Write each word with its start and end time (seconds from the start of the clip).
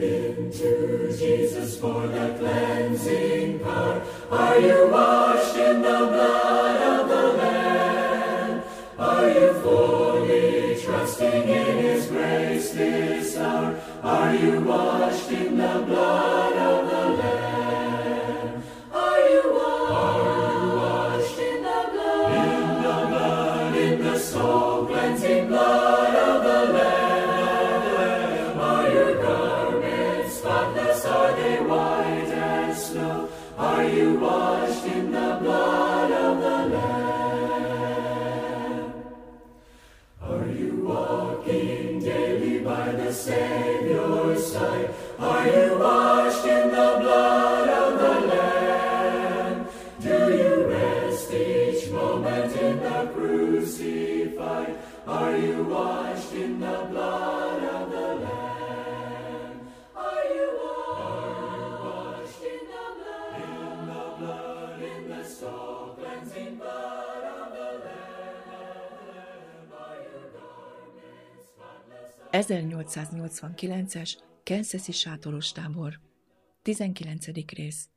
been 0.00 0.50
Jesus 0.50 1.78
for 1.78 2.06
the 2.06 2.34
cleansing 2.38 3.58
power? 3.60 4.02
Are 4.30 4.58
you 4.58 4.88
washed 4.90 5.56
in 5.56 5.82
the 5.82 5.98
blood 6.12 7.00
of 7.00 7.08
the 7.08 7.24
Lamb? 7.38 8.62
Are 8.98 9.28
you 9.28 9.52
fully 9.62 10.80
trusting 10.80 11.48
in 11.48 11.76
His 11.84 12.06
grace 12.06 12.70
this 12.72 13.36
hour? 13.36 13.78
Are 14.02 14.34
you 14.34 14.60
washed 14.60 15.30
in 15.32 15.58
the 15.58 15.84
blood 15.86 16.49
White 31.58 32.30
as 32.32 32.90
snow? 32.90 33.28
Are 33.58 33.84
you 33.84 34.18
washed 34.18 34.86
in 34.86 35.10
the 35.10 35.38
blood 35.42 36.10
of 36.12 36.40
the 36.40 36.66
Lamb? 36.76 37.72
Are 40.22 40.46
you 40.46 40.84
walking 40.86 41.98
daily 42.00 42.60
by 42.60 42.92
the 42.92 43.12
Savior's 43.12 44.46
side? 44.52 44.94
Are 45.18 45.46
you 45.46 45.78
washed 45.78 46.46
in 46.46 46.68
the 46.68 46.98
blood 47.00 47.68
of 47.68 47.98
the 48.00 48.20
Lamb? 48.28 49.68
Do 50.00 50.36
you 50.36 50.66
rest 50.68 51.32
each 51.32 51.90
moment 51.90 52.56
in 52.56 52.78
the 52.80 53.10
crucified? 53.14 54.78
Are 55.06 55.36
you 55.36 55.64
washed 55.64 56.32
in 56.32 56.60
the 56.60 56.86
blood 56.90 57.39
1889-es 72.40 74.18
Kansas-i 74.44 74.92
sátoros 74.92 75.52
tábor. 75.52 76.00
19. 76.62 77.26
rész. 77.52 77.88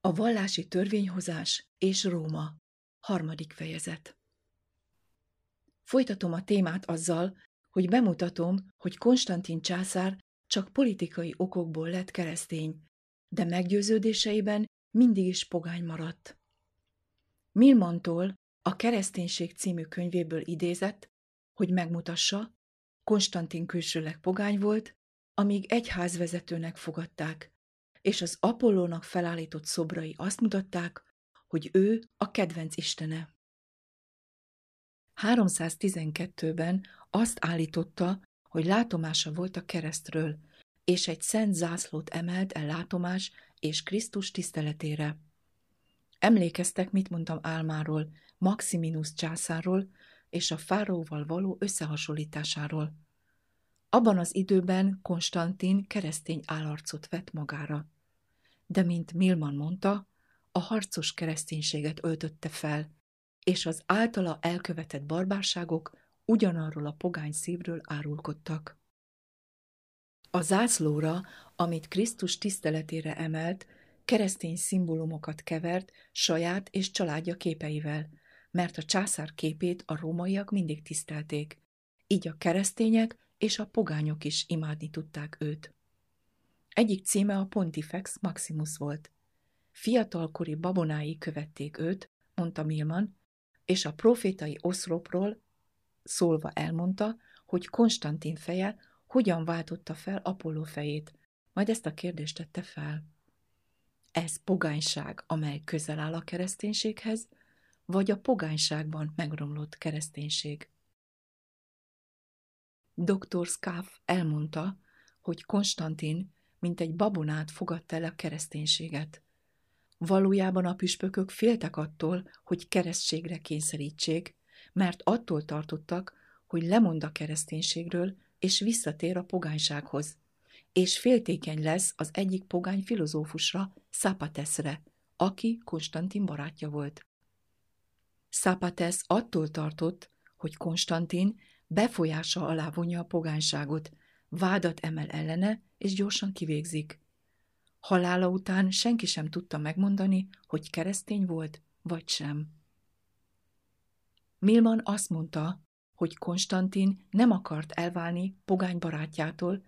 A 0.00 0.12
vallási 0.12 0.68
törvényhozás 0.68 1.68
és 1.78 2.04
Róma. 2.04 2.56
Harmadik 3.00 3.52
fejezet. 3.52 4.16
Folytatom 5.82 6.32
a 6.32 6.44
témát 6.44 6.84
azzal, 6.84 7.36
hogy 7.70 7.88
bemutatom, 7.88 8.56
hogy 8.76 8.96
Konstantin 8.96 9.60
császár 9.60 10.18
csak 10.46 10.72
politikai 10.72 11.34
okokból 11.36 11.90
lett 11.90 12.10
keresztény, 12.10 12.82
de 13.28 13.44
meggyőződéseiben 13.44 14.66
mindig 14.90 15.26
is 15.26 15.44
pogány 15.44 15.84
maradt. 15.84 16.38
Milmantól 17.52 18.34
a 18.62 18.76
Kereszténység 18.76 19.56
című 19.56 19.82
könyvéből 19.82 20.40
idézett, 20.44 21.08
hogy 21.54 21.70
megmutassa, 21.70 22.54
Konstantin 23.04 23.66
külsőleg 23.66 24.20
pogány 24.20 24.58
volt, 24.58 24.96
amíg 25.34 25.72
egyházvezetőnek 25.72 26.76
fogadták, 26.76 27.52
és 28.00 28.22
az 28.22 28.36
Apollónak 28.40 29.04
felállított 29.04 29.64
szobrai 29.64 30.14
azt 30.16 30.40
mutatták, 30.40 31.02
hogy 31.46 31.70
ő 31.72 32.02
a 32.16 32.30
kedvenc 32.30 32.76
istene. 32.76 33.34
312-ben 35.22 36.86
azt 37.10 37.38
állította, 37.40 38.20
hogy 38.42 38.64
látomása 38.64 39.32
volt 39.32 39.56
a 39.56 39.64
keresztről, 39.64 40.38
és 40.84 41.08
egy 41.08 41.22
szent 41.22 41.54
zászlót 41.54 42.08
emelt 42.08 42.52
el 42.52 42.66
látomás 42.66 43.32
és 43.58 43.82
Krisztus 43.82 44.30
tiszteletére. 44.30 45.18
Emlékeztek, 46.18 46.90
mit 46.90 47.10
mondtam 47.10 47.38
álmáról, 47.42 48.10
Maximinus 48.38 49.12
császárról 49.12 49.88
és 50.34 50.50
a 50.50 50.56
fáróval 50.56 51.24
való 51.26 51.56
összehasonlításáról. 51.60 52.94
Abban 53.88 54.18
az 54.18 54.34
időben 54.34 54.98
Konstantin 55.02 55.86
keresztény 55.86 56.40
állarcot 56.46 57.08
vett 57.08 57.32
magára. 57.32 57.88
De 58.66 58.82
mint 58.82 59.12
Milman 59.12 59.54
mondta, 59.54 60.08
a 60.52 60.58
harcos 60.58 61.14
kereszténységet 61.14 62.04
öltötte 62.04 62.48
fel, 62.48 62.90
és 63.44 63.66
az 63.66 63.82
általa 63.86 64.38
elkövetett 64.40 65.02
barbárságok 65.02 65.90
ugyanarról 66.24 66.86
a 66.86 66.92
pogány 66.92 67.32
szívről 67.32 67.80
árulkodtak. 67.82 68.78
A 70.30 70.40
zászlóra, 70.40 71.22
amit 71.56 71.88
Krisztus 71.88 72.38
tiszteletére 72.38 73.16
emelt, 73.16 73.66
keresztény 74.04 74.56
szimbólumokat 74.56 75.42
kevert 75.42 75.92
saját 76.12 76.68
és 76.68 76.90
családja 76.90 77.34
képeivel, 77.36 78.08
mert 78.54 78.78
a 78.78 78.82
császár 78.82 79.34
képét 79.34 79.82
a 79.86 79.96
rómaiak 80.00 80.50
mindig 80.50 80.82
tisztelték, 80.82 81.58
így 82.06 82.28
a 82.28 82.36
keresztények 82.38 83.18
és 83.38 83.58
a 83.58 83.66
pogányok 83.66 84.24
is 84.24 84.44
imádni 84.48 84.90
tudták 84.90 85.36
őt. 85.38 85.74
Egyik 86.68 87.04
címe 87.04 87.38
a 87.38 87.44
Pontifex 87.44 88.18
Maximus 88.20 88.76
volt. 88.76 89.10
Fiatalkori 89.70 90.54
babonái 90.54 91.18
követték 91.18 91.78
őt, 91.78 92.10
mondta 92.34 92.64
Milman, 92.64 93.16
és 93.64 93.84
a 93.84 93.92
profétai 93.92 94.58
oszlopról 94.60 95.40
szólva 96.02 96.50
elmondta, 96.50 97.16
hogy 97.46 97.66
Konstantin 97.68 98.36
feje 98.36 98.76
hogyan 99.06 99.44
váltotta 99.44 99.94
fel 99.94 100.20
Apolló 100.24 100.62
fejét, 100.62 101.14
majd 101.52 101.68
ezt 101.68 101.86
a 101.86 101.94
kérdést 101.94 102.36
tette 102.36 102.62
fel. 102.62 103.04
Ez 104.12 104.36
pogányság, 104.44 105.24
amely 105.26 105.62
közel 105.64 105.98
áll 105.98 106.14
a 106.14 106.20
kereszténységhez, 106.20 107.28
vagy 107.84 108.10
a 108.10 108.18
pogányságban 108.18 109.12
megromlott 109.16 109.78
kereszténység? 109.78 110.68
Dr. 112.94 113.46
Scaff 113.46 113.86
elmondta, 114.04 114.78
hogy 115.20 115.44
Konstantin, 115.44 116.34
mint 116.58 116.80
egy 116.80 116.94
babonát 116.94 117.50
fogadta 117.50 117.96
el 117.96 118.04
a 118.04 118.14
kereszténységet. 118.14 119.22
Valójában 119.98 120.64
a 120.64 120.74
püspökök 120.74 121.30
féltek 121.30 121.76
attól, 121.76 122.30
hogy 122.44 122.68
keresztségre 122.68 123.38
kényszerítsék, 123.38 124.36
mert 124.72 125.02
attól 125.02 125.44
tartottak, 125.44 126.14
hogy 126.46 126.62
lemond 126.62 127.04
a 127.04 127.12
kereszténységről, 127.12 128.16
és 128.38 128.60
visszatér 128.60 129.16
a 129.16 129.24
pogánysághoz. 129.24 130.16
És 130.72 130.98
féltékeny 130.98 131.62
lesz 131.62 131.94
az 131.96 132.10
egyik 132.12 132.44
pogány 132.44 132.82
filozófusra, 132.82 133.74
Szapateszre, 133.90 134.82
aki 135.16 135.60
Konstantin 135.64 136.24
barátja 136.24 136.68
volt. 136.68 137.06
Szapatesz 138.36 139.04
attól 139.06 139.48
tartott, 139.48 140.10
hogy 140.36 140.56
Konstantin 140.56 141.40
befolyása 141.66 142.46
alá 142.46 142.70
vonja 142.70 143.00
a 143.00 143.04
pogányságot, 143.04 143.90
vádat 144.28 144.80
emel 144.80 145.06
ellene, 145.08 145.62
és 145.78 145.94
gyorsan 145.94 146.32
kivégzik. 146.32 147.00
Halála 147.80 148.28
után 148.28 148.70
senki 148.70 149.06
sem 149.06 149.30
tudta 149.30 149.58
megmondani, 149.58 150.28
hogy 150.46 150.70
keresztény 150.70 151.26
volt, 151.26 151.62
vagy 151.82 152.08
sem. 152.08 152.46
Milman 154.38 154.80
azt 154.84 155.10
mondta, 155.10 155.60
hogy 155.94 156.16
Konstantin 156.16 157.06
nem 157.10 157.30
akart 157.30 157.72
elválni 157.72 158.36
pogány 158.44 158.78
barátjától, 158.78 159.62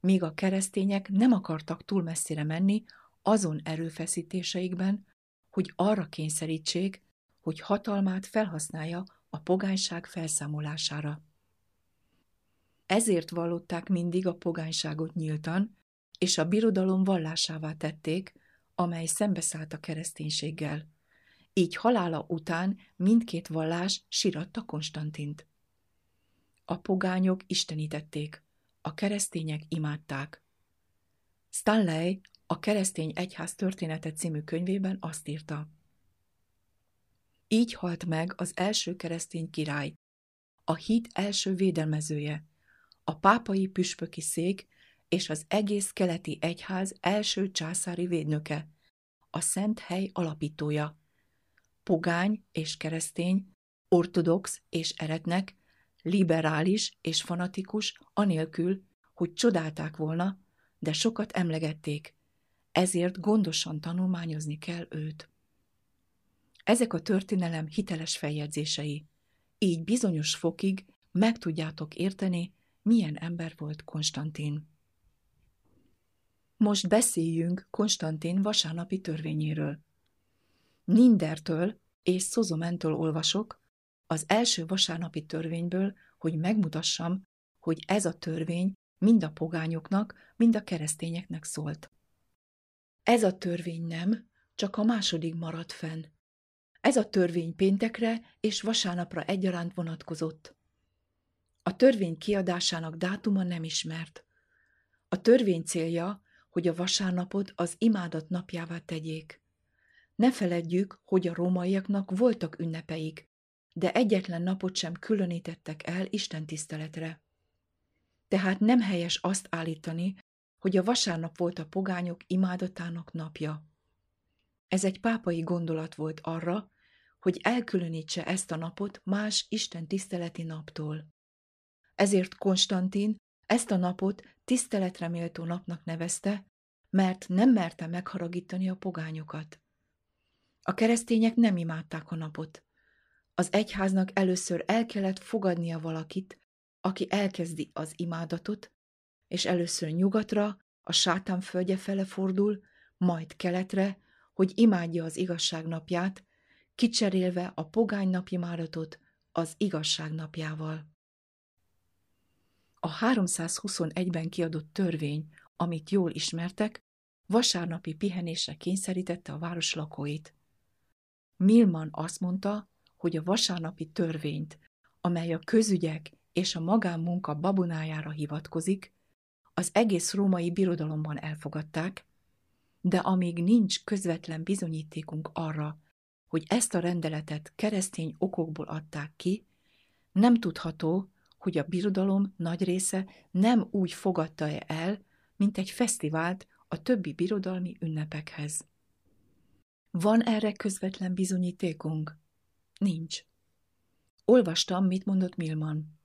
míg 0.00 0.22
a 0.22 0.34
keresztények 0.34 1.08
nem 1.08 1.32
akartak 1.32 1.84
túl 1.84 2.02
messzire 2.02 2.44
menni 2.44 2.84
azon 3.22 3.60
erőfeszítéseikben, 3.64 5.06
hogy 5.50 5.72
arra 5.76 6.06
kényszerítsék, 6.06 7.02
hogy 7.42 7.60
hatalmát 7.60 8.26
felhasználja 8.26 9.04
a 9.30 9.38
pogányság 9.38 10.06
felszámolására. 10.06 11.22
Ezért 12.86 13.30
vallották 13.30 13.88
mindig 13.88 14.26
a 14.26 14.34
pogányságot 14.34 15.14
nyíltan, 15.14 15.76
és 16.18 16.38
a 16.38 16.48
birodalom 16.48 17.04
vallásává 17.04 17.72
tették, 17.72 18.32
amely 18.74 19.06
szembeszállt 19.06 19.72
a 19.72 19.80
kereszténységgel. 19.80 20.88
Így 21.52 21.76
halála 21.76 22.24
után 22.28 22.78
mindkét 22.96 23.48
vallás 23.48 24.04
siratta 24.08 24.62
Konstantint. 24.62 25.46
A 26.64 26.76
pogányok 26.76 27.40
istenítették, 27.46 28.42
a 28.80 28.94
keresztények 28.94 29.62
imádták. 29.68 30.42
Stanley 31.50 32.20
a 32.46 32.58
Keresztény 32.58 33.12
Egyház 33.14 33.54
története 33.54 34.12
című 34.12 34.40
könyvében 34.40 34.96
azt 35.00 35.28
írta. 35.28 35.68
Így 37.52 37.74
halt 37.74 38.04
meg 38.06 38.32
az 38.36 38.52
első 38.54 38.96
keresztény 38.96 39.50
király, 39.50 39.94
a 40.64 40.74
hit 40.74 41.08
első 41.12 41.54
védelmezője, 41.54 42.46
a 43.04 43.18
pápai 43.18 43.66
püspöki 43.66 44.20
szék 44.20 44.66
és 45.08 45.30
az 45.30 45.44
egész 45.48 45.90
keleti 45.90 46.38
egyház 46.40 46.94
első 47.00 47.50
császári 47.50 48.06
védnöke, 48.06 48.68
a 49.30 49.40
szent 49.40 49.78
hely 49.78 50.10
alapítója. 50.12 50.98
Pogány 51.82 52.44
és 52.52 52.76
keresztény, 52.76 53.54
ortodox 53.88 54.62
és 54.68 54.90
eretnek, 54.90 55.56
liberális 56.02 56.98
és 57.00 57.22
fanatikus, 57.22 57.98
anélkül, 58.12 58.82
hogy 59.14 59.32
csodálták 59.32 59.96
volna, 59.96 60.38
de 60.78 60.92
sokat 60.92 61.32
emlegették, 61.32 62.14
ezért 62.70 63.20
gondosan 63.20 63.80
tanulmányozni 63.80 64.58
kell 64.58 64.86
őt. 64.90 65.31
Ezek 66.64 66.92
a 66.92 67.00
történelem 67.00 67.66
hiteles 67.66 68.16
feljegyzései, 68.16 69.06
így 69.58 69.84
bizonyos 69.84 70.34
fokig 70.34 70.84
meg 71.10 71.38
tudjátok 71.38 71.94
érteni, 71.94 72.54
milyen 72.82 73.16
ember 73.16 73.54
volt 73.56 73.84
Konstantin. 73.84 74.68
Most 76.56 76.88
beszéljünk 76.88 77.66
Konstantin 77.70 78.42
vasárnapi 78.42 79.00
törvényéről. 79.00 79.78
Nindertől 80.84 81.80
és 82.02 82.22
Szozomentől 82.22 82.94
olvasok, 82.94 83.60
az 84.06 84.24
első 84.26 84.66
vasárnapi 84.66 85.24
törvényből, 85.24 85.94
hogy 86.18 86.36
megmutassam, 86.36 87.26
hogy 87.58 87.84
ez 87.86 88.04
a 88.04 88.12
törvény 88.12 88.72
mind 88.98 89.24
a 89.24 89.30
pogányoknak, 89.30 90.14
mind 90.36 90.56
a 90.56 90.64
keresztényeknek 90.64 91.44
szólt. 91.44 91.90
Ez 93.02 93.22
a 93.22 93.38
törvény 93.38 93.86
nem, 93.86 94.28
csak 94.54 94.76
a 94.76 94.82
második 94.82 95.34
maradt 95.34 95.72
fenn. 95.72 96.02
Ez 96.82 96.96
a 96.96 97.08
törvény 97.08 97.56
péntekre 97.56 98.20
és 98.40 98.60
vasárnapra 98.60 99.22
egyaránt 99.24 99.74
vonatkozott. 99.74 100.54
A 101.62 101.76
törvény 101.76 102.18
kiadásának 102.18 102.94
dátuma 102.94 103.42
nem 103.42 103.64
ismert. 103.64 104.24
A 105.08 105.20
törvény 105.20 105.62
célja, 105.62 106.22
hogy 106.50 106.68
a 106.68 106.74
vasárnapot 106.74 107.52
az 107.54 107.74
imádat 107.78 108.28
napjává 108.28 108.78
tegyék. 108.78 109.42
Ne 110.14 110.32
feledjük, 110.32 111.00
hogy 111.04 111.28
a 111.28 111.34
rómaiaknak 111.34 112.10
voltak 112.10 112.58
ünnepeik, 112.58 113.28
de 113.72 113.92
egyetlen 113.92 114.42
napot 114.42 114.76
sem 114.76 114.92
különítettek 114.92 115.86
el 115.86 116.06
Isten 116.10 116.46
tiszteletre. 116.46 117.22
Tehát 118.28 118.60
nem 118.60 118.80
helyes 118.80 119.16
azt 119.16 119.46
állítani, 119.50 120.14
hogy 120.58 120.76
a 120.76 120.82
vasárnap 120.82 121.38
volt 121.38 121.58
a 121.58 121.66
pogányok 121.66 122.20
imádatának 122.26 123.12
napja. 123.12 123.64
Ez 124.68 124.84
egy 124.84 125.00
pápai 125.00 125.40
gondolat 125.40 125.94
volt 125.94 126.20
arra, 126.22 126.71
hogy 127.22 127.40
elkülönítse 127.42 128.24
ezt 128.24 128.50
a 128.50 128.56
napot 128.56 129.00
más 129.04 129.46
Isten 129.48 129.86
tiszteleti 129.86 130.42
naptól. 130.42 131.06
Ezért 131.94 132.34
Konstantin 132.34 133.16
ezt 133.46 133.70
a 133.70 133.76
napot 133.76 134.22
tiszteletre 134.44 135.08
méltó 135.08 135.44
napnak 135.44 135.84
nevezte, 135.84 136.46
mert 136.90 137.28
nem 137.28 137.50
merte 137.50 137.86
megharagítani 137.86 138.68
a 138.68 138.74
pogányokat. 138.74 139.60
A 140.62 140.74
keresztények 140.74 141.34
nem 141.34 141.56
imádták 141.56 142.10
a 142.10 142.16
napot. 142.16 142.64
Az 143.34 143.52
egyháznak 143.52 144.08
először 144.12 144.64
el 144.66 144.86
kellett 144.86 145.18
fogadnia 145.18 145.78
valakit, 145.78 146.40
aki 146.80 147.06
elkezdi 147.10 147.70
az 147.72 147.92
imádatot, 147.96 148.72
és 149.28 149.44
először 149.44 149.88
nyugatra, 149.88 150.56
a 150.82 150.92
sátán 150.92 151.40
földje 151.40 151.76
fele 151.76 152.04
fordul, 152.04 152.62
majd 152.96 153.36
keletre, 153.36 153.98
hogy 154.32 154.52
imádja 154.54 155.04
az 155.04 155.16
igazság 155.16 155.66
napját, 155.66 156.24
kicserélve 156.74 157.52
a 157.54 157.66
pogány 157.68 158.08
napimádatot 158.08 158.98
az 159.32 159.54
igazság 159.56 160.12
napjával. 160.12 160.90
A 162.74 162.98
321-ben 162.98 164.28
kiadott 164.28 164.72
törvény, 164.72 165.28
amit 165.56 165.90
jól 165.90 166.10
ismertek, 166.10 166.82
vasárnapi 167.26 167.94
pihenésre 167.94 168.54
kényszerítette 168.54 169.32
a 169.32 169.38
város 169.38 169.74
lakóit. 169.74 170.34
Milman 171.36 171.88
azt 171.92 172.20
mondta, 172.20 172.70
hogy 172.96 173.16
a 173.16 173.22
vasárnapi 173.22 173.86
törvényt, 173.86 174.58
amely 175.00 175.32
a 175.32 175.38
közügyek 175.38 176.12
és 176.32 176.56
a 176.56 176.60
magánmunka 176.60 177.34
babonájára 177.34 178.10
hivatkozik, 178.10 178.94
az 179.54 179.70
egész 179.72 180.12
római 180.12 180.50
birodalomban 180.50 181.18
elfogadták, 181.18 182.06
de 182.80 182.98
amíg 182.98 183.42
nincs 183.42 183.84
közvetlen 183.84 184.42
bizonyítékunk 184.42 185.30
arra, 185.32 185.81
hogy 186.32 186.44
ezt 186.46 186.74
a 186.74 186.78
rendeletet 186.78 187.52
keresztény 187.54 188.14
okokból 188.18 188.66
adták 188.66 189.12
ki, 189.16 189.46
nem 190.12 190.34
tudható, 190.34 191.10
hogy 191.38 191.58
a 191.58 191.62
birodalom 191.62 192.34
nagy 192.36 192.64
része 192.64 193.06
nem 193.30 193.68
úgy 193.70 193.92
fogadta 193.92 194.48
-e 194.48 194.64
el, 194.66 195.04
mint 195.36 195.58
egy 195.58 195.70
fesztivált 195.70 196.46
a 196.68 196.82
többi 196.82 197.12
birodalmi 197.12 197.76
ünnepekhez. 197.80 198.64
Van 199.90 200.22
erre 200.22 200.52
közvetlen 200.52 201.14
bizonyítékunk? 201.14 202.18
Nincs. 202.78 203.24
Olvastam, 204.24 204.86
mit 204.86 205.04
mondott 205.04 205.36
Milman. 205.36 205.98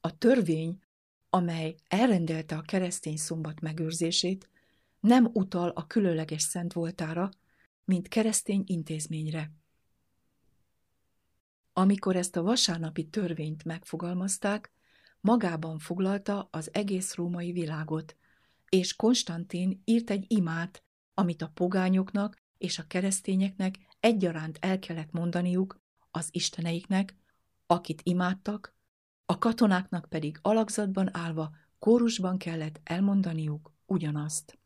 A 0.00 0.18
törvény, 0.18 0.82
amely 1.28 1.74
elrendelte 1.88 2.56
a 2.56 2.62
keresztény 2.62 3.16
szombat 3.16 3.60
megőrzését, 3.60 4.48
nem 5.00 5.30
utal 5.32 5.68
a 5.68 5.86
különleges 5.86 6.42
szent 6.42 6.72
voltára, 6.72 7.30
mint 7.84 8.08
keresztény 8.08 8.62
intézményre. 8.66 9.58
Amikor 11.80 12.16
ezt 12.16 12.36
a 12.36 12.42
vasárnapi 12.42 13.08
törvényt 13.08 13.64
megfogalmazták, 13.64 14.72
magában 15.20 15.78
foglalta 15.78 16.48
az 16.50 16.70
egész 16.72 17.14
római 17.14 17.52
világot, 17.52 18.16
és 18.68 18.96
Konstantin 18.96 19.82
írt 19.84 20.10
egy 20.10 20.24
imát, 20.28 20.82
amit 21.14 21.42
a 21.42 21.50
pogányoknak 21.54 22.36
és 22.58 22.78
a 22.78 22.86
keresztényeknek 22.86 23.74
egyaránt 24.00 24.58
el 24.60 24.78
kellett 24.78 25.12
mondaniuk 25.12 25.80
az 26.10 26.28
isteneiknek, 26.30 27.16
akit 27.66 28.00
imádtak, 28.04 28.74
a 29.26 29.38
katonáknak 29.38 30.08
pedig 30.08 30.38
alakzatban 30.42 31.16
állva 31.16 31.50
kórusban 31.78 32.38
kellett 32.38 32.80
elmondaniuk 32.84 33.72
ugyanazt. 33.86 34.58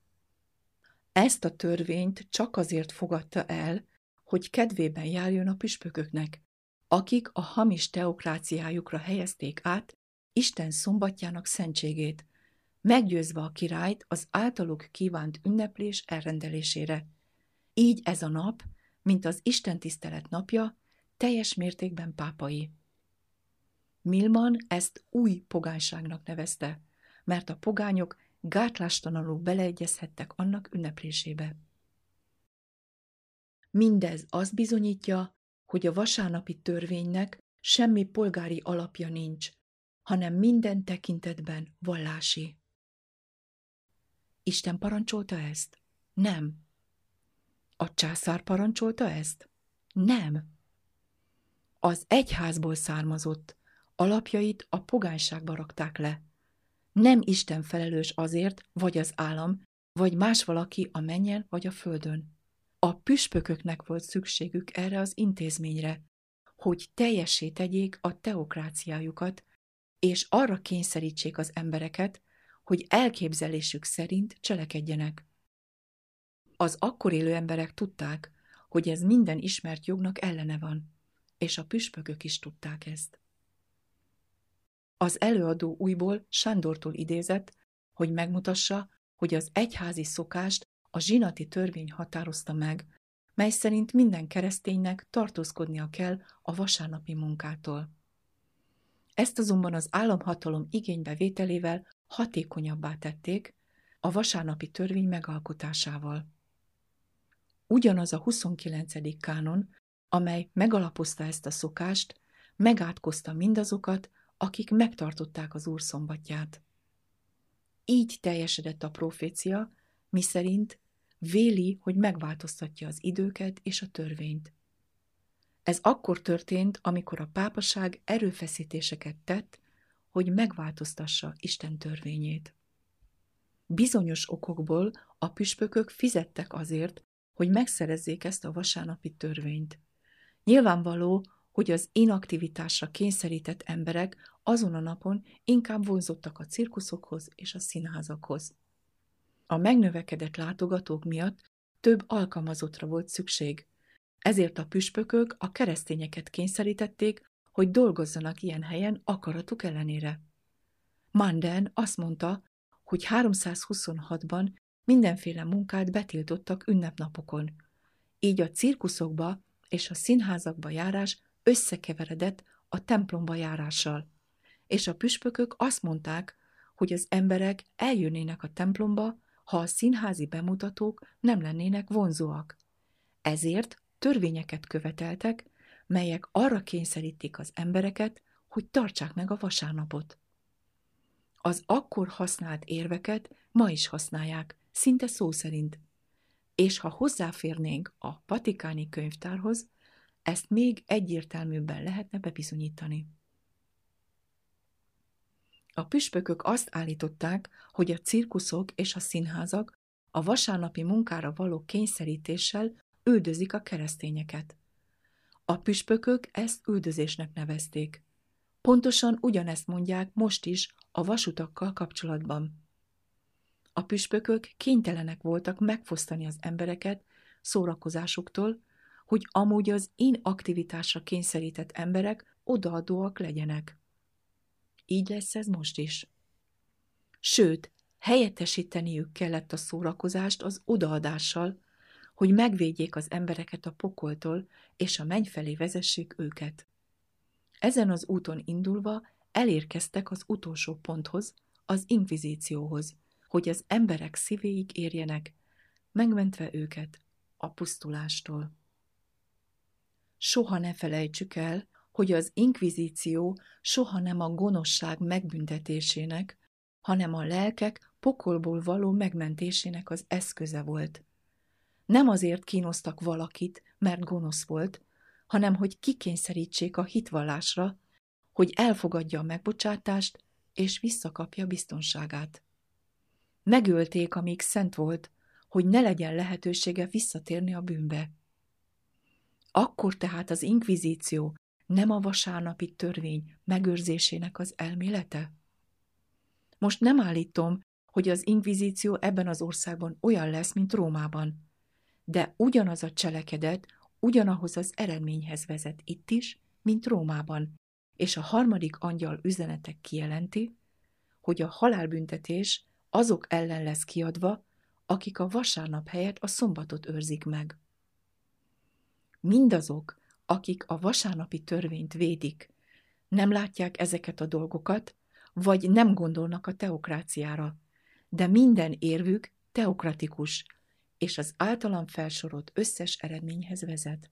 Ezt 1.12 1.44
a 1.44 1.56
törvényt 1.56 2.26
csak 2.30 2.56
azért 2.56 2.92
fogadta 2.92 3.44
el, 3.44 3.84
hogy 4.24 4.50
kedvében 4.50 5.04
járjon 5.04 5.48
a 5.48 5.54
püspököknek, 5.54 6.43
akik 6.94 7.28
a 7.32 7.40
hamis 7.40 7.90
teokráciájukra 7.90 8.98
helyezték 8.98 9.60
át 9.62 9.96
Isten 10.32 10.70
szombatjának 10.70 11.46
szentségét, 11.46 12.26
meggyőzve 12.80 13.40
a 13.40 13.50
királyt 13.50 14.04
az 14.08 14.26
általuk 14.30 14.88
kívánt 14.90 15.40
ünneplés 15.42 16.02
elrendelésére. 16.06 17.06
Így 17.74 18.00
ez 18.04 18.22
a 18.22 18.28
nap, 18.28 18.62
mint 19.02 19.24
az 19.24 19.40
Isten 19.42 19.78
tisztelet 19.78 20.28
napja, 20.30 20.76
teljes 21.16 21.54
mértékben 21.54 22.14
pápai. 22.14 22.70
Milman 24.02 24.56
ezt 24.68 25.04
új 25.10 25.44
pogányságnak 25.48 26.26
nevezte, 26.26 26.80
mert 27.24 27.50
a 27.50 27.56
pogányok 27.56 28.16
gátlástalanul 28.40 29.38
beleegyezhettek 29.38 30.32
annak 30.36 30.68
ünneplésébe. 30.72 31.56
Mindez 33.70 34.24
azt 34.28 34.54
bizonyítja, 34.54 35.34
hogy 35.74 35.86
a 35.86 35.92
vasárnapi 35.92 36.54
törvénynek 36.54 37.38
semmi 37.60 38.04
polgári 38.04 38.60
alapja 38.64 39.08
nincs, 39.08 39.50
hanem 40.02 40.34
minden 40.34 40.84
tekintetben 40.84 41.76
vallási. 41.78 42.58
Isten 44.42 44.78
parancsolta 44.78 45.38
ezt? 45.38 45.82
Nem. 46.12 46.54
A 47.76 47.94
császár 47.94 48.42
parancsolta 48.42 49.10
ezt? 49.10 49.48
Nem. 49.92 50.48
Az 51.78 52.04
egyházból 52.08 52.74
származott, 52.74 53.56
alapjait 53.94 54.66
a 54.70 54.80
pogányságba 54.80 55.54
rakták 55.54 55.98
le. 55.98 56.22
Nem 56.92 57.20
Isten 57.24 57.62
felelős 57.62 58.10
azért, 58.10 58.68
vagy 58.72 58.98
az 58.98 59.12
állam, 59.16 59.62
vagy 59.92 60.16
más 60.16 60.44
valaki 60.44 60.88
a 60.92 61.00
mennyel 61.00 61.46
vagy 61.48 61.66
a 61.66 61.70
földön. 61.70 62.33
A 62.84 62.92
püspököknek 62.92 63.82
volt 63.86 64.02
szükségük 64.02 64.76
erre 64.76 64.98
az 65.00 65.12
intézményre, 65.14 66.02
hogy 66.56 66.90
teljessé 66.94 67.50
tegyék 67.50 67.98
a 68.00 68.20
teokráciájukat, 68.20 69.44
és 69.98 70.26
arra 70.28 70.56
kényszerítsék 70.56 71.38
az 71.38 71.50
embereket, 71.54 72.22
hogy 72.64 72.86
elképzelésük 72.88 73.84
szerint 73.84 74.36
cselekedjenek. 74.40 75.26
Az 76.56 76.76
akkor 76.78 77.12
élő 77.12 77.34
emberek 77.34 77.74
tudták, 77.74 78.32
hogy 78.68 78.88
ez 78.88 79.00
minden 79.00 79.38
ismert 79.38 79.86
jognak 79.86 80.22
ellene 80.22 80.58
van, 80.58 80.94
és 81.38 81.58
a 81.58 81.64
püspökök 81.64 82.24
is 82.24 82.38
tudták 82.38 82.86
ezt. 82.86 83.20
Az 84.96 85.20
előadó 85.20 85.76
újból 85.78 86.26
Sándortól 86.28 86.94
idézett, 86.94 87.56
hogy 87.92 88.12
megmutassa, 88.12 88.88
hogy 89.14 89.34
az 89.34 89.50
egyházi 89.52 90.04
szokást 90.04 90.72
a 90.94 91.00
zsinati 91.00 91.46
törvény 91.46 91.90
határozta 91.90 92.52
meg, 92.52 92.86
mely 93.34 93.50
szerint 93.50 93.92
minden 93.92 94.26
kereszténynek 94.26 95.06
tartózkodnia 95.10 95.88
kell 95.90 96.20
a 96.42 96.54
vasárnapi 96.54 97.14
munkától. 97.14 97.90
Ezt 99.14 99.38
azonban 99.38 99.74
az 99.74 99.88
államhatalom 99.90 100.66
igénybevételével 100.70 101.86
hatékonyabbá 102.06 102.94
tették 102.94 103.54
a 104.00 104.10
vasárnapi 104.10 104.68
törvény 104.68 105.08
megalkotásával. 105.08 106.28
Ugyanaz 107.66 108.12
a 108.12 108.18
29. 108.18 109.18
kánon, 109.18 109.68
amely 110.08 110.50
megalapozta 110.52 111.24
ezt 111.24 111.46
a 111.46 111.50
szokást, 111.50 112.20
megátkozta 112.56 113.32
mindazokat, 113.32 114.10
akik 114.36 114.70
megtartották 114.70 115.54
az 115.54 115.66
Úr 115.66 115.82
szombatját. 115.82 116.62
így 117.84 118.18
teljesedett 118.20 118.82
a 118.82 118.90
profécia, 118.90 119.72
miszerint 120.08 120.82
véli, 121.30 121.78
hogy 121.80 121.96
megváltoztatja 121.96 122.88
az 122.88 122.98
időket 123.00 123.60
és 123.62 123.82
a 123.82 123.88
törvényt. 123.88 124.52
Ez 125.62 125.78
akkor 125.82 126.20
történt, 126.20 126.78
amikor 126.82 127.20
a 127.20 127.30
pápaság 127.32 128.00
erőfeszítéseket 128.04 129.16
tett, 129.16 129.58
hogy 130.10 130.32
megváltoztassa 130.32 131.34
Isten 131.36 131.78
törvényét. 131.78 132.54
Bizonyos 133.66 134.30
okokból 134.30 134.90
a 135.18 135.28
püspökök 135.28 135.90
fizettek 135.90 136.52
azért, 136.52 137.02
hogy 137.34 137.48
megszerezzék 137.48 138.24
ezt 138.24 138.44
a 138.44 138.52
vasárnapi 138.52 139.10
törvényt. 139.10 139.78
Nyilvánvaló, 140.44 141.24
hogy 141.50 141.70
az 141.70 141.88
inaktivitásra 141.92 142.90
kényszerített 142.90 143.62
emberek 143.62 144.38
azon 144.42 144.74
a 144.74 144.80
napon 144.80 145.24
inkább 145.44 145.86
vonzottak 145.86 146.38
a 146.38 146.44
cirkuszokhoz 146.44 147.28
és 147.34 147.54
a 147.54 147.58
színházakhoz. 147.58 148.54
A 149.46 149.56
megnövekedett 149.56 150.36
látogatók 150.36 151.04
miatt 151.04 151.50
több 151.80 152.04
alkalmazottra 152.06 152.86
volt 152.86 153.08
szükség, 153.08 153.66
ezért 154.18 154.58
a 154.58 154.66
püspökök 154.66 155.36
a 155.38 155.52
keresztényeket 155.52 156.30
kényszerítették, 156.30 157.30
hogy 157.52 157.70
dolgozzanak 157.70 158.42
ilyen 158.42 158.62
helyen 158.62 159.00
akaratuk 159.04 159.62
ellenére. 159.62 160.20
Manden 161.10 161.70
azt 161.74 161.96
mondta, 161.96 162.42
hogy 162.84 163.06
326-ban 163.10 164.52
mindenféle 164.84 165.44
munkát 165.44 165.92
betiltottak 165.92 166.66
ünnepnapokon. 166.66 167.54
Így 168.18 168.40
a 168.40 168.50
cirkuszokba 168.50 169.40
és 169.68 169.90
a 169.90 169.94
színházakba 169.94 170.70
járás 170.70 171.20
összekeveredett 171.42 172.44
a 172.68 172.84
templomba 172.84 173.34
járással. 173.34 174.08
És 174.66 174.86
a 174.86 174.94
püspökök 174.94 175.54
azt 175.58 175.82
mondták, 175.82 176.36
hogy 176.74 176.92
az 176.92 177.06
emberek 177.08 177.64
eljönnének 177.76 178.42
a 178.42 178.52
templomba, 178.52 179.22
ha 179.44 179.58
a 179.58 179.66
színházi 179.66 180.26
bemutatók 180.26 181.06
nem 181.20 181.40
lennének 181.40 181.88
vonzóak. 181.88 182.56
Ezért 183.22 183.82
törvényeket 183.98 184.66
követeltek, 184.66 185.44
melyek 185.86 186.28
arra 186.32 186.62
kényszerítik 186.62 187.38
az 187.38 187.50
embereket, 187.54 188.22
hogy 188.48 188.66
tartsák 188.66 189.14
meg 189.14 189.30
a 189.30 189.36
vasárnapot. 189.40 190.18
Az 191.36 191.62
akkor 191.66 192.08
használt 192.08 192.64
érveket 192.64 193.30
ma 193.50 193.70
is 193.70 193.86
használják, 193.86 194.56
szinte 194.72 195.06
szó 195.06 195.32
szerint. 195.32 195.78
És 196.54 196.78
ha 196.78 196.88
hozzáférnénk 196.88 197.94
a 197.98 198.12
patikáni 198.12 198.88
könyvtárhoz, 198.88 199.68
ezt 200.22 200.50
még 200.50 200.82
egyértelműbben 200.86 201.82
lehetne 201.82 202.18
bebizonyítani. 202.18 203.06
A 205.74 205.84
püspökök 205.84 206.42
azt 206.44 206.68
állították, 206.70 207.50
hogy 207.72 207.90
a 207.90 207.98
cirkuszok 207.98 208.72
és 208.72 208.94
a 208.94 209.00
színházak 209.00 209.78
a 210.10 210.22
vasárnapi 210.22 210.82
munkára 210.82 211.32
való 211.36 211.64
kényszerítéssel 211.66 212.72
üldözik 213.02 213.52
a 213.52 213.60
keresztényeket. 213.60 214.56
A 215.44 215.56
püspökök 215.56 216.28
ezt 216.32 216.68
üldözésnek 216.68 217.30
nevezték. 217.34 218.02
Pontosan 218.60 219.18
ugyanezt 219.20 219.66
mondják 219.66 220.10
most 220.12 220.46
is 220.46 220.74
a 220.90 221.04
vasutakkal 221.04 221.72
kapcsolatban. 221.72 222.62
A 223.72 223.82
püspökök 223.82 224.48
kénytelenek 224.56 225.22
voltak 225.22 225.58
megfosztani 225.58 226.26
az 226.26 226.36
embereket 226.40 227.04
szórakozásuktól, 227.40 228.60
hogy 229.06 229.26
amúgy 229.30 229.70
az 229.70 229.90
inaktivitásra 229.96 231.02
kényszerített 231.02 231.70
emberek 231.70 232.38
odaadóak 232.44 233.18
legyenek. 233.18 233.78
Így 234.86 235.08
lesz 235.08 235.34
ez 235.34 235.46
most 235.46 235.78
is. 235.78 236.08
Sőt, 237.20 237.70
helyettesíteniük 237.98 239.12
kellett 239.12 239.52
a 239.52 239.56
szórakozást 239.56 240.42
az 240.42 240.62
odaadással, 240.64 241.58
hogy 242.14 242.34
megvédjék 242.34 242.96
az 242.96 243.10
embereket 243.10 243.66
a 243.66 243.72
pokoltól, 243.72 244.48
és 244.76 244.98
a 244.98 245.04
menny 245.04 245.24
felé 245.24 245.54
vezessék 245.54 246.14
őket. 246.16 246.66
Ezen 247.58 247.90
az 247.90 248.06
úton 248.06 248.42
indulva 248.44 249.02
elérkeztek 249.32 250.10
az 250.10 250.24
utolsó 250.26 250.74
ponthoz, 250.74 251.34
az 251.66 251.84
inkvizícióhoz, 251.86 252.94
hogy 253.28 253.48
az 253.48 253.64
emberek 253.66 254.14
szívéig 254.14 254.76
érjenek, 254.76 255.34
megmentve 255.92 256.48
őket 256.52 257.00
a 257.36 257.48
pusztulástól. 257.48 258.52
Soha 260.18 260.58
ne 260.58 260.74
felejtsük 260.74 261.34
el, 261.34 261.68
hogy 261.94 262.12
az 262.12 262.30
inkvizíció 262.32 263.38
soha 263.60 264.00
nem 264.00 264.20
a 264.20 264.28
gonoszság 264.28 264.98
megbüntetésének, 264.98 266.38
hanem 266.80 267.14
a 267.14 267.24
lelkek 267.24 267.92
pokolból 268.00 268.60
való 268.60 268.90
megmentésének 268.90 269.90
az 269.90 270.04
eszköze 270.08 270.62
volt. 270.62 271.04
Nem 271.86 272.08
azért 272.08 272.44
kínoztak 272.44 273.00
valakit, 273.00 273.62
mert 273.78 274.04
gonosz 274.04 274.44
volt, 274.44 274.82
hanem 275.26 275.54
hogy 275.54 275.78
kikényszerítsék 275.78 276.76
a 276.76 276.84
hitvallásra, 276.84 277.78
hogy 278.32 278.52
elfogadja 278.56 279.18
a 279.20 279.22
megbocsátást, 279.22 280.24
és 280.54 280.80
visszakapja 280.80 281.46
biztonságát. 281.46 282.42
Megölték, 283.42 284.14
amíg 284.14 284.40
szent 284.40 284.74
volt, 284.74 285.10
hogy 285.48 285.66
ne 285.66 285.80
legyen 285.80 286.14
lehetősége 286.14 286.86
visszatérni 286.86 287.54
a 287.54 287.60
bűnbe. 287.60 288.10
Akkor 289.50 289.94
tehát 289.96 290.30
az 290.30 290.42
inkvizíció 290.42 291.36
nem 291.66 291.90
a 291.90 292.00
vasárnapi 292.00 292.70
törvény 292.70 293.36
megőrzésének 293.44 294.38
az 294.38 294.52
elmélete? 294.56 295.32
Most 296.58 296.80
nem 296.80 297.00
állítom, 297.00 297.60
hogy 297.86 298.08
az 298.08 298.26
inkvizíció 298.26 298.98
ebben 299.00 299.28
az 299.28 299.42
országban 299.42 299.96
olyan 300.00 300.30
lesz, 300.30 300.52
mint 300.52 300.72
Rómában, 300.72 301.48
de 302.04 302.34
ugyanaz 302.36 302.82
a 302.82 302.92
cselekedet 302.92 303.66
ugyanahoz 303.98 304.56
az 304.56 304.72
eredményhez 304.76 305.46
vezet 305.46 305.82
itt 305.84 306.10
is, 306.10 306.40
mint 306.62 306.86
Rómában, 306.86 307.54
és 307.96 308.16
a 308.16 308.20
harmadik 308.20 308.76
angyal 308.78 309.18
üzenete 309.22 309.72
kijelenti, 309.80 310.56
hogy 311.20 311.42
a 311.42 311.48
halálbüntetés 311.48 312.66
azok 312.90 313.26
ellen 313.28 313.62
lesz 313.62 313.84
kiadva, 313.84 314.44
akik 314.86 315.18
a 315.18 315.28
vasárnap 315.28 315.88
helyett 315.88 316.18
a 316.18 316.26
szombatot 316.26 316.86
őrzik 316.86 317.24
meg. 317.24 317.58
Mindazok, 319.20 320.00
akik 320.26 320.64
a 320.66 320.78
vasárnapi 320.78 321.38
törvényt 321.38 321.92
védik, 321.92 322.52
nem 323.08 323.32
látják 323.32 323.80
ezeket 323.80 324.20
a 324.20 324.26
dolgokat, 324.26 324.94
vagy 325.32 325.70
nem 325.70 325.94
gondolnak 325.94 326.46
a 326.46 326.54
teokráciára, 326.54 327.56
de 328.08 328.26
minden 328.26 328.76
érvük 328.78 329.30
teokratikus, 329.52 330.44
és 330.98 331.18
az 331.18 331.34
általam 331.36 331.86
felsorolt 331.86 332.50
összes 332.54 332.96
eredményhez 332.96 333.64
vezet. 333.64 334.10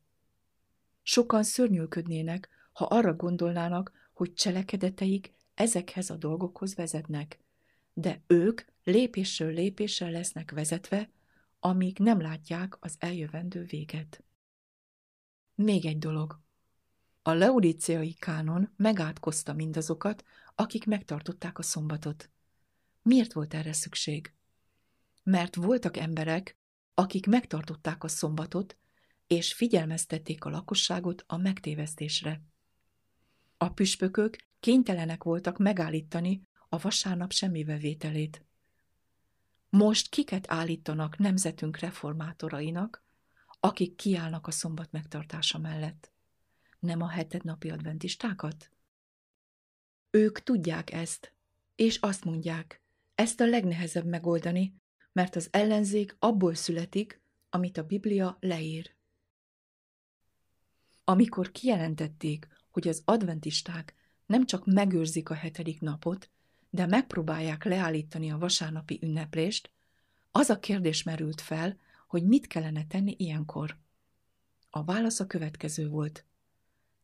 Sokan 1.02 1.42
szörnyűködnének, 1.42 2.48
ha 2.72 2.84
arra 2.84 3.14
gondolnának, 3.14 3.92
hogy 4.12 4.34
cselekedeteik 4.34 5.32
ezekhez 5.54 6.10
a 6.10 6.16
dolgokhoz 6.16 6.74
vezetnek, 6.74 7.38
de 7.94 8.22
ők 8.26 8.62
lépésről 8.84 9.52
lépésre 9.52 10.10
lesznek 10.10 10.50
vezetve, 10.50 11.10
amíg 11.60 11.98
nem 11.98 12.20
látják 12.20 12.76
az 12.80 12.96
eljövendő 12.98 13.64
véget. 13.64 14.22
Még 15.54 15.86
egy 15.86 15.98
dolog. 15.98 16.40
A 17.22 17.32
leudíciai 17.32 18.12
kánon 18.12 18.72
megátkozta 18.76 19.52
mindazokat, 19.52 20.24
akik 20.54 20.86
megtartották 20.86 21.58
a 21.58 21.62
szombatot. 21.62 22.30
Miért 23.02 23.32
volt 23.32 23.54
erre 23.54 23.72
szükség? 23.72 24.34
Mert 25.22 25.54
voltak 25.54 25.96
emberek, 25.96 26.56
akik 26.94 27.26
megtartották 27.26 28.04
a 28.04 28.08
szombatot, 28.08 28.76
és 29.26 29.52
figyelmeztették 29.52 30.44
a 30.44 30.50
lakosságot 30.50 31.24
a 31.26 31.36
megtévesztésre. 31.36 32.42
A 33.56 33.68
püspökök 33.68 34.36
kénytelenek 34.60 35.22
voltak 35.22 35.58
megállítani 35.58 36.42
a 36.68 36.78
vasárnap 36.78 37.32
semmibevételét. 37.32 38.44
Most 39.68 40.08
kiket 40.08 40.44
állítanak 40.48 41.18
nemzetünk 41.18 41.78
reformátorainak, 41.78 43.04
akik 43.64 43.94
kiállnak 43.94 44.46
a 44.46 44.50
szombat 44.50 44.92
megtartása 44.92 45.58
mellett? 45.58 46.12
Nem 46.78 47.02
a 47.02 47.08
hetednapi 47.08 47.70
adventistákat? 47.70 48.70
Ők 50.10 50.42
tudják 50.42 50.92
ezt, 50.92 51.34
és 51.74 51.96
azt 51.96 52.24
mondják, 52.24 52.82
ezt 53.14 53.40
a 53.40 53.46
legnehezebb 53.46 54.04
megoldani, 54.04 54.74
mert 55.12 55.36
az 55.36 55.48
ellenzék 55.50 56.16
abból 56.18 56.54
születik, 56.54 57.20
amit 57.50 57.78
a 57.78 57.82
Biblia 57.82 58.36
leír. 58.40 58.94
Amikor 61.04 61.52
kijelentették, 61.52 62.48
hogy 62.70 62.88
az 62.88 63.02
adventisták 63.04 63.94
nem 64.26 64.46
csak 64.46 64.66
megőrzik 64.66 65.30
a 65.30 65.34
hetedik 65.34 65.80
napot, 65.80 66.30
de 66.70 66.86
megpróbálják 66.86 67.64
leállítani 67.64 68.30
a 68.30 68.38
vasárnapi 68.38 68.98
ünneplést, 69.02 69.70
az 70.30 70.50
a 70.50 70.58
kérdés 70.58 71.02
merült 71.02 71.40
fel, 71.40 71.76
hogy 72.12 72.26
mit 72.26 72.46
kellene 72.46 72.86
tenni 72.86 73.14
ilyenkor. 73.18 73.78
A 74.70 74.84
válasz 74.84 75.20
a 75.20 75.26
következő 75.26 75.88
volt. 75.88 76.26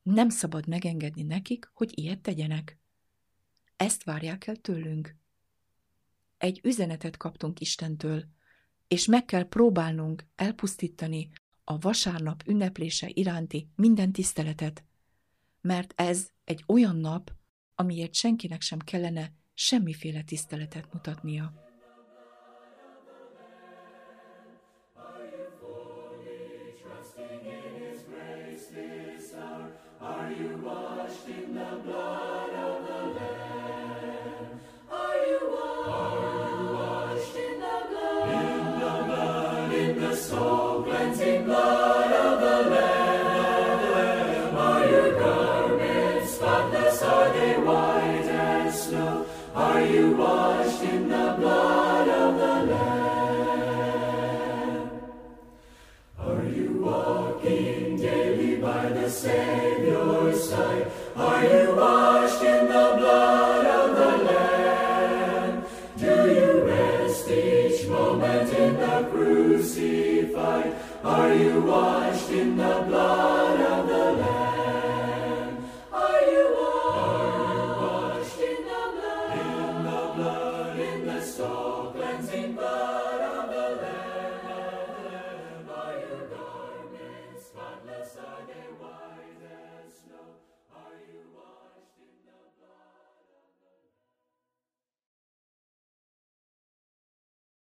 Nem 0.03 0.29
szabad 0.29 0.69
megengedni 0.69 1.23
nekik, 1.23 1.71
hogy 1.73 1.99
ilyet 1.99 2.21
tegyenek. 2.21 2.79
Ezt 3.77 4.05
várják 4.05 4.47
el 4.47 4.57
tőlünk. 4.57 5.17
egy 6.38 6.61
üzenetet 6.65 7.17
kaptunk 7.17 7.61
Istentől, 7.61 8.25
és 8.88 9.07
meg 9.07 9.25
kell 9.25 9.49
próbálnunk 9.49 10.27
elpusztítani 10.35 11.31
a 11.65 11.79
vasárnap 11.79 12.43
ünneplése 12.47 13.09
iránti 13.12 13.71
minden 13.75 14.12
tiszteletet, 14.12 14.85
mert 15.61 15.93
ez 15.97 16.31
egy 16.45 16.65
olyan 16.67 16.97
nap, 16.97 17.33
amiért 17.75 18.15
senkinek 18.15 18.61
sem 18.61 18.79
kellene 18.79 19.33
semmiféle 19.55 20.23
tiszteletet 20.23 20.93
mutatnia. 20.93 21.68
Moment 67.88 68.52
in 68.52 68.76
the 68.76 69.09
crucified? 69.11 70.75
Are 71.04 71.35
you 71.35 71.61
washed 71.61 72.30
in 72.30 72.57
the 72.57 72.85
blood 72.87 73.68